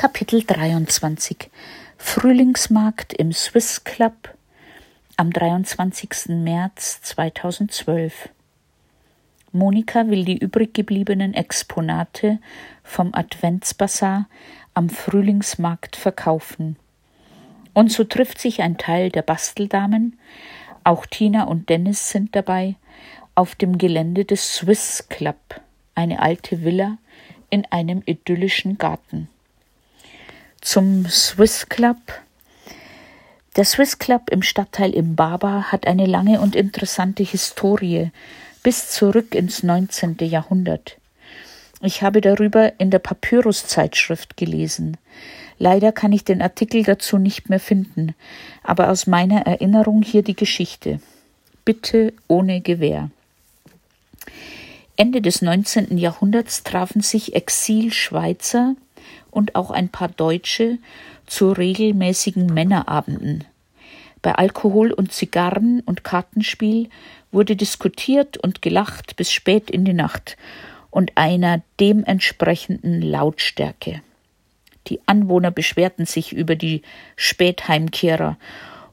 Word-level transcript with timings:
Kapitel 0.00 0.44
23 0.44 1.50
Frühlingsmarkt 1.96 3.12
im 3.14 3.32
Swiss 3.32 3.82
Club 3.82 4.32
am 5.16 5.32
23. 5.32 6.28
März 6.28 7.02
2012 7.02 8.28
Monika 9.50 10.06
will 10.06 10.24
die 10.24 10.38
übrig 10.38 10.72
gebliebenen 10.72 11.34
Exponate 11.34 12.38
vom 12.84 13.12
Adventsbasar 13.12 14.28
am 14.72 14.88
Frühlingsmarkt 14.88 15.96
verkaufen. 15.96 16.76
Und 17.74 17.90
so 17.90 18.04
trifft 18.04 18.38
sich 18.38 18.62
ein 18.62 18.78
Teil 18.78 19.10
der 19.10 19.22
Basteldamen, 19.22 20.16
auch 20.84 21.06
Tina 21.06 21.42
und 21.42 21.68
Dennis 21.70 22.10
sind 22.10 22.36
dabei, 22.36 22.76
auf 23.34 23.56
dem 23.56 23.78
Gelände 23.78 24.24
des 24.24 24.54
Swiss 24.54 25.08
Club, 25.08 25.60
eine 25.96 26.22
alte 26.22 26.62
Villa 26.62 26.98
in 27.50 27.66
einem 27.72 28.04
idyllischen 28.06 28.78
Garten 28.78 29.28
zum 30.68 31.06
Swiss 31.08 31.70
Club. 31.70 31.96
Der 33.56 33.64
Swiss 33.64 33.98
Club 33.98 34.28
im 34.30 34.42
Stadtteil 34.42 34.90
Imbaba 34.90 35.72
hat 35.72 35.86
eine 35.86 36.04
lange 36.04 36.42
und 36.42 36.54
interessante 36.54 37.22
Historie 37.22 38.10
bis 38.62 38.90
zurück 38.90 39.34
ins 39.34 39.62
19. 39.62 40.18
Jahrhundert. 40.20 40.98
Ich 41.80 42.02
habe 42.02 42.20
darüber 42.20 42.78
in 42.78 42.90
der 42.90 42.98
Papyrus-Zeitschrift 42.98 44.36
gelesen. 44.36 44.98
Leider 45.58 45.90
kann 45.90 46.12
ich 46.12 46.24
den 46.24 46.42
Artikel 46.42 46.82
dazu 46.82 47.16
nicht 47.16 47.48
mehr 47.48 47.60
finden, 47.60 48.14
aber 48.62 48.90
aus 48.90 49.06
meiner 49.06 49.46
Erinnerung 49.46 50.02
hier 50.02 50.22
die 50.22 50.36
Geschichte. 50.36 51.00
Bitte 51.64 52.12
ohne 52.26 52.60
Gewehr. 52.60 53.10
Ende 54.98 55.22
des 55.22 55.40
19. 55.40 55.96
Jahrhunderts 55.96 56.62
trafen 56.62 57.00
sich 57.00 57.34
Exil-Schweizer 57.34 58.74
und 59.38 59.54
auch 59.54 59.70
ein 59.70 59.88
paar 59.88 60.08
Deutsche 60.08 60.78
zu 61.26 61.52
regelmäßigen 61.52 62.46
Männerabenden. 62.46 63.44
Bei 64.20 64.34
Alkohol 64.34 64.90
und 64.90 65.12
Zigarren 65.12 65.80
und 65.86 66.02
Kartenspiel 66.02 66.90
wurde 67.30 67.54
diskutiert 67.54 68.36
und 68.36 68.62
gelacht 68.62 69.14
bis 69.14 69.30
spät 69.30 69.70
in 69.70 69.84
die 69.84 69.92
Nacht 69.92 70.36
und 70.90 71.12
einer 71.14 71.62
dementsprechenden 71.78 73.00
Lautstärke. 73.00 74.02
Die 74.88 74.98
Anwohner 75.06 75.52
beschwerten 75.52 76.04
sich 76.04 76.32
über 76.32 76.56
die 76.56 76.82
Spätheimkehrer, 77.14 78.36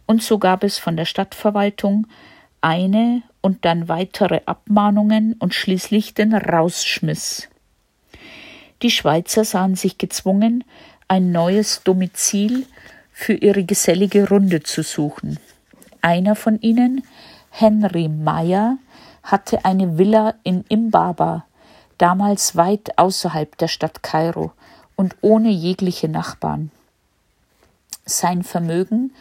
und 0.05 0.21
so 0.21 0.37
gab 0.37 0.63
es 0.63 0.77
von 0.77 0.95
der 0.95 1.05
Stadtverwaltung 1.05 2.05
eine 2.61 3.23
und 3.41 3.65
dann 3.65 3.87
weitere 3.87 4.41
Abmahnungen 4.45 5.33
und 5.39 5.55
schließlich 5.55 6.13
den 6.13 6.35
Rausschmiss. 6.35 7.49
Die 8.81 8.91
Schweizer 8.91 9.45
sahen 9.45 9.75
sich 9.75 9.97
gezwungen, 9.97 10.63
ein 11.07 11.31
neues 11.31 11.83
Domizil 11.83 12.65
für 13.11 13.33
ihre 13.33 13.63
gesellige 13.63 14.27
Runde 14.27 14.63
zu 14.63 14.83
suchen. 14.83 15.39
Einer 16.01 16.35
von 16.35 16.59
ihnen, 16.61 17.03
Henry 17.49 18.09
Meyer, 18.09 18.77
hatte 19.23 19.65
eine 19.65 19.97
Villa 19.97 20.35
in 20.43 20.65
Imbaba, 20.67 21.45
damals 21.97 22.55
weit 22.55 22.97
außerhalb 22.97 23.57
der 23.57 23.67
Stadt 23.67 24.03
Kairo 24.03 24.51
und 24.95 25.15
ohne 25.21 25.49
jegliche 25.49 26.09
Nachbarn. 26.09 26.71
Sein 28.05 28.43
Vermögen 28.43 29.13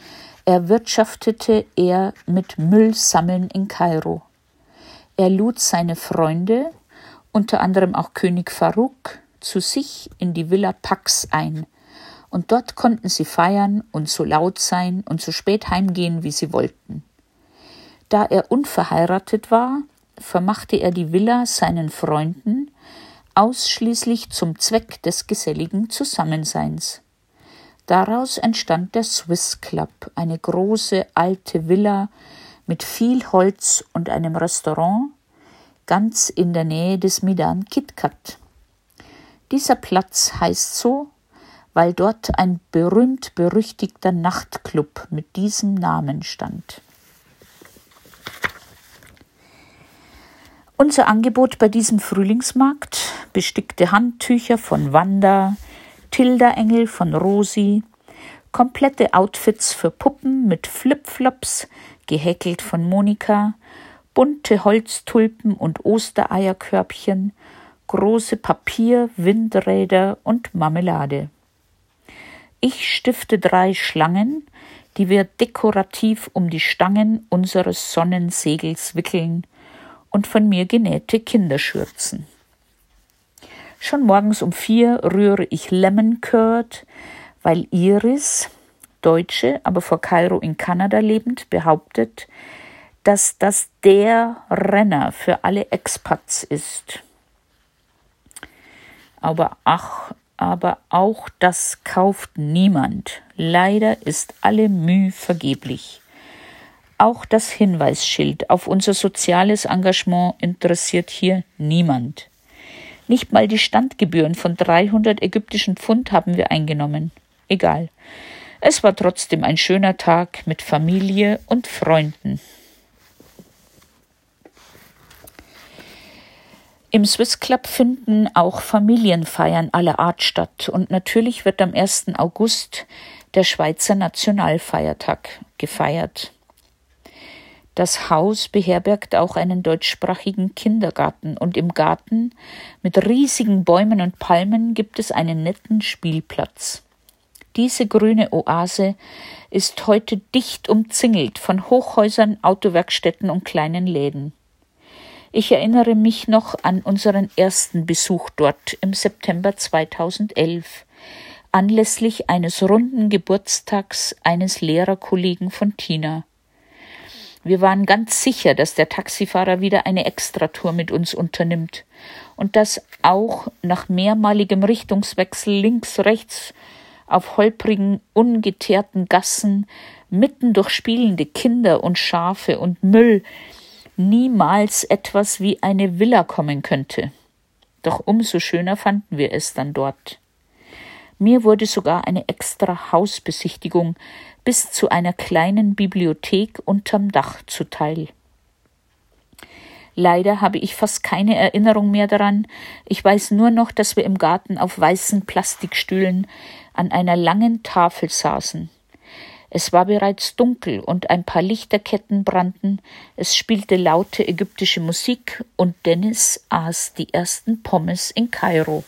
erwirtschaftete 0.45 1.65
er 1.75 2.13
mit 2.27 2.59
Müllsammeln 2.59 3.49
in 3.49 3.69
Kairo. 3.69 4.23
Er 5.17 5.31
lud 5.31 5.59
seine 5.59 5.97
Freunde, 5.97 6.71
unter 7.33 7.61
anderem 7.61 7.95
auch 7.95 8.13
König 8.13 8.51
Farouk, 8.51 9.21
zu 9.45 9.61
sich 9.61 10.11
in 10.19 10.35
die 10.35 10.51
Villa 10.51 10.73
Pax 10.73 11.29
ein, 11.31 11.67
und 12.31 12.51
dort 12.51 12.75
konnten 12.75 13.09
sie 13.09 13.25
feiern 13.25 13.85
und 13.93 14.09
so 14.09 14.25
laut 14.25 14.59
sein 14.59 15.05
und 15.09 15.21
so 15.21 15.31
spät 15.31 15.71
heimgehen, 15.71 16.25
wie 16.25 16.33
sie 16.33 16.53
wollten. 16.53 17.05
Da 18.09 18.25
er 18.25 18.51
unverheiratet 18.51 19.53
war, 19.53 19.83
vermachte 20.19 20.77
er 20.77 20.91
die 20.91 21.13
Villa 21.13 21.47
seinen 21.47 21.91
Freunden 21.91 22.71
ausschließlich 23.37 24.31
zum 24.31 24.59
Zweck 24.59 25.03
des 25.03 25.27
geselligen 25.27 25.91
Zusammenseins. 25.91 27.03
Daraus 27.87 28.39
entstand 28.39 28.95
der 28.95 29.05
Swiss 29.05 29.61
Club, 29.61 30.11
eine 30.15 30.39
große 30.39 31.07
alte 31.15 31.69
Villa 31.69 32.09
mit 32.67 32.83
viel 32.83 33.25
Holz 33.31 33.85
und 33.93 34.09
einem 34.09 34.37
Restaurant 34.37 35.11
ganz 35.87 36.31
in 36.31 36.53
der 36.53 36.65
Nähe 36.65 36.99
des 36.99 37.23
Midan 37.23 37.65
KitKat. 37.67 38.39
Dieser 39.51 39.77
Platz 39.77 40.35
heißt 40.41 40.77
so, 40.77 41.09
weil 41.75 41.93
dort 41.93 42.39
ein 42.39 42.61
berühmt 42.73 43.35
berüchtigter 43.35 44.13
Nachtclub 44.13 45.09
mit 45.11 45.37
diesem 45.37 45.75
Namen 45.75 46.23
stand. 46.23 46.81
Unser 50.77 51.07
Angebot 51.07 51.59
bei 51.59 51.69
diesem 51.69 51.99
Frühlingsmarkt 51.99 53.13
bestickte 53.33 53.93
Handtücher 53.93 54.59
von 54.59 54.93
Wanda, 54.93 55.57
Tilda-Engel 56.11 56.87
von 56.87 57.15
Rosi, 57.15 57.83
komplette 58.51 59.15
Outfits 59.15 59.73
für 59.73 59.91
Puppen 59.91 60.47
mit 60.47 60.67
Flipflops, 60.67 61.69
gehäkelt 62.07 62.63
von 62.63 62.89
Monika, 62.89 63.55
bunte 64.15 64.65
Holztulpen 64.65 65.55
und 65.55 65.85
Ostereierkörbchen 65.85 67.33
große 67.87 68.37
Papier, 68.37 69.11
Windräder 69.17 70.19
und 70.25 70.55
Marmelade. 70.55 71.29
Ich 72.61 72.95
stifte 72.95 73.39
drei 73.39 73.75
Schlangen, 73.75 74.47
die 74.97 75.09
wir 75.09 75.25
dekorativ 75.25 76.31
um 76.33 76.51
die 76.51 76.61
Stangen 76.61 77.27
unseres 77.29 77.93
Sonnensegels 77.93 78.95
wickeln, 78.95 79.47
und 80.11 80.29
von 80.29 80.49
mir 80.49 80.65
genähte 80.65 81.19
Kinderschürzen. 81.19 82.27
Schon 83.81 84.03
morgens 84.03 84.43
um 84.43 84.53
vier 84.53 85.01
rühre 85.03 85.45
ich 85.51 85.73
Lemon 85.73 86.21
Curd, 86.21 86.87
weil 87.43 87.67
Iris, 87.73 88.49
Deutsche, 89.03 89.61
aber 89.65 89.81
vor 89.81 90.01
Kairo 90.01 90.39
in 90.39 90.57
Kanada 90.57 91.01
lebend, 91.01 91.51
behauptet, 91.51 92.29
dass 93.03 93.37
das 93.39 93.69
der 93.83 94.37
Renner 94.49 95.13
für 95.13 95.45
alle 95.45 95.67
Expats 95.73 96.45
ist 96.45 97.04
aber 99.25 99.57
ach, 99.65 100.13
aber 100.37 100.77
auch 100.91 101.31
das 101.39 101.83
kauft 101.83 102.37
niemand. 102.37 103.23
Leider 103.37 104.07
ist 104.07 104.35
alle 104.43 104.69
Mühe 104.69 105.13
vergeblich. 105.13 106.03
Auch 106.99 107.25
das 107.25 107.51
Hinweisschild 107.51 108.51
auf 108.51 108.67
unser 108.67 108.93
soziales 108.93 109.65
Engagement 109.65 110.35
interessiert 110.43 111.09
hier 111.09 111.43
niemand. 111.57 112.29
Nicht 113.09 113.33
mal 113.33 113.49
die 113.49 113.59
Standgebühren 113.59 114.35
von 114.35 114.59
300 114.59 115.23
ägyptischen 115.23 115.77
Pfund 115.77 116.13
haben 116.13 116.37
wir 116.37 116.51
eingenommen. 116.51 117.11
Egal. 117.49 117.89
Es 118.61 118.83
war 118.83 118.95
trotzdem 118.95 119.43
ein 119.43 119.57
schöner 119.57 119.97
Tag 119.97 120.47
mit 120.47 120.61
Familie 120.61 121.41
und 121.47 121.67
Freunden. 121.67 122.41
Im 126.95 127.05
Swiss 127.05 127.41
Club 127.41 127.67
finden 127.67 128.29
auch 128.35 128.61
Familienfeiern 128.61 129.71
aller 129.73 129.99
Art 129.99 130.23
statt 130.23 130.69
und 130.69 130.93
natürlich 130.93 131.45
wird 131.45 131.61
am 131.61 131.75
1. 131.75 132.13
August 132.17 132.87
der 133.35 133.43
Schweizer 133.43 133.97
Nationalfeiertag 133.97 135.41
gefeiert. 135.59 136.31
Das 137.75 138.11
Haus 138.11 138.47
beherbergt 138.47 139.17
auch 139.17 139.35
einen 139.35 139.65
deutschsprachigen 139.65 140.55
Kindergarten 140.55 141.37
und 141.37 141.57
im 141.57 141.75
Garten 141.75 142.31
mit 142.85 143.05
riesigen 143.05 143.65
Bäumen 143.65 144.01
und 144.01 144.21
Palmen 144.21 144.75
gibt 144.75 145.01
es 145.01 145.11
einen 145.11 145.43
netten 145.43 145.83
Spielplatz. 145.83 146.85
Diese 147.57 147.89
grüne 147.89 148.33
Oase 148.33 148.95
ist 149.51 149.89
heute 149.89 150.19
dicht 150.33 150.69
umzingelt 150.69 151.41
von 151.41 151.69
Hochhäusern, 151.69 152.39
Autowerkstätten 152.43 153.31
und 153.31 153.45
kleinen 153.45 153.89
Läden. 153.89 154.33
Ich 155.37 155.51
erinnere 155.51 155.97
mich 155.97 156.29
noch 156.29 156.55
an 156.63 156.81
unseren 156.83 157.29
ersten 157.35 157.87
Besuch 157.87 158.31
dort 158.37 158.79
im 158.81 158.93
September 158.93 159.57
2011, 159.57 160.87
anlässlich 161.51 162.31
eines 162.31 162.63
runden 162.63 163.09
Geburtstags 163.09 164.15
eines 164.23 164.61
Lehrerkollegen 164.61 165.51
von 165.51 165.77
Tina. 165.77 166.25
Wir 167.43 167.61
waren 167.61 167.85
ganz 167.85 168.23
sicher, 168.23 168.55
dass 168.55 168.77
der 168.77 168.89
Taxifahrer 168.89 169.61
wieder 169.61 169.87
eine 169.87 170.05
Extratour 170.05 170.71
mit 170.71 170.93
uns 170.93 171.15
unternimmt 171.15 171.85
und 172.37 172.55
dass 172.55 172.81
auch 173.03 173.49
nach 173.61 173.89
mehrmaligem 173.89 174.63
Richtungswechsel 174.63 175.53
links, 175.53 175.99
rechts 175.99 176.55
auf 177.09 177.39
holprigen, 177.39 178.01
ungeteerten 178.13 179.07
Gassen, 179.07 179.67
mitten 180.11 180.53
durch 180.53 180.71
spielende 180.71 181.27
Kinder 181.27 181.83
und 181.83 181.99
Schafe 181.99 182.61
und 182.61 182.85
Müll 182.85 183.25
niemals 183.97 184.85
etwas 184.85 185.41
wie 185.41 185.63
eine 185.63 185.99
Villa 185.99 186.25
kommen 186.25 186.63
könnte. 186.63 187.13
Doch 187.83 188.03
umso 188.05 188.41
schöner 188.41 188.77
fanden 188.77 189.19
wir 189.19 189.33
es 189.33 189.55
dann 189.55 189.73
dort. 189.73 190.19
Mir 191.19 191.45
wurde 191.45 191.67
sogar 191.67 192.07
eine 192.07 192.29
extra 192.29 192.93
Hausbesichtigung 192.93 193.95
bis 194.45 194.73
zu 194.73 194.89
einer 194.89 195.13
kleinen 195.13 195.75
Bibliothek 195.75 196.61
unterm 196.65 197.13
Dach 197.13 197.43
zuteil. 197.47 198.09
Leider 199.95 200.41
habe 200.41 200.59
ich 200.59 200.75
fast 200.75 201.05
keine 201.05 201.37
Erinnerung 201.37 201.91
mehr 201.91 202.09
daran. 202.09 202.49
Ich 202.85 203.05
weiß 203.05 203.31
nur 203.31 203.51
noch, 203.51 203.71
dass 203.71 203.97
wir 203.97 204.05
im 204.05 204.19
Garten 204.19 204.59
auf 204.59 204.79
weißen 204.79 205.25
Plastikstühlen 205.25 206.27
an 206.73 206.91
einer 206.91 207.17
langen 207.17 207.63
Tafel 207.63 208.11
saßen. 208.11 208.71
Es 209.57 209.73
war 209.73 209.85
bereits 209.85 210.35
dunkel 210.35 210.81
und 210.81 211.11
ein 211.11 211.23
paar 211.23 211.41
Lichterketten 211.41 212.25
brannten, 212.25 212.81
es 213.15 213.37
spielte 213.37 213.77
laute 213.77 214.27
ägyptische 214.27 214.81
Musik 214.81 215.45
und 215.55 215.77
Dennis 215.87 216.45
aß 216.49 216.95
die 216.95 217.15
ersten 217.15 217.63
Pommes 217.63 218.11
in 218.11 218.33
Kairo. 218.33 218.83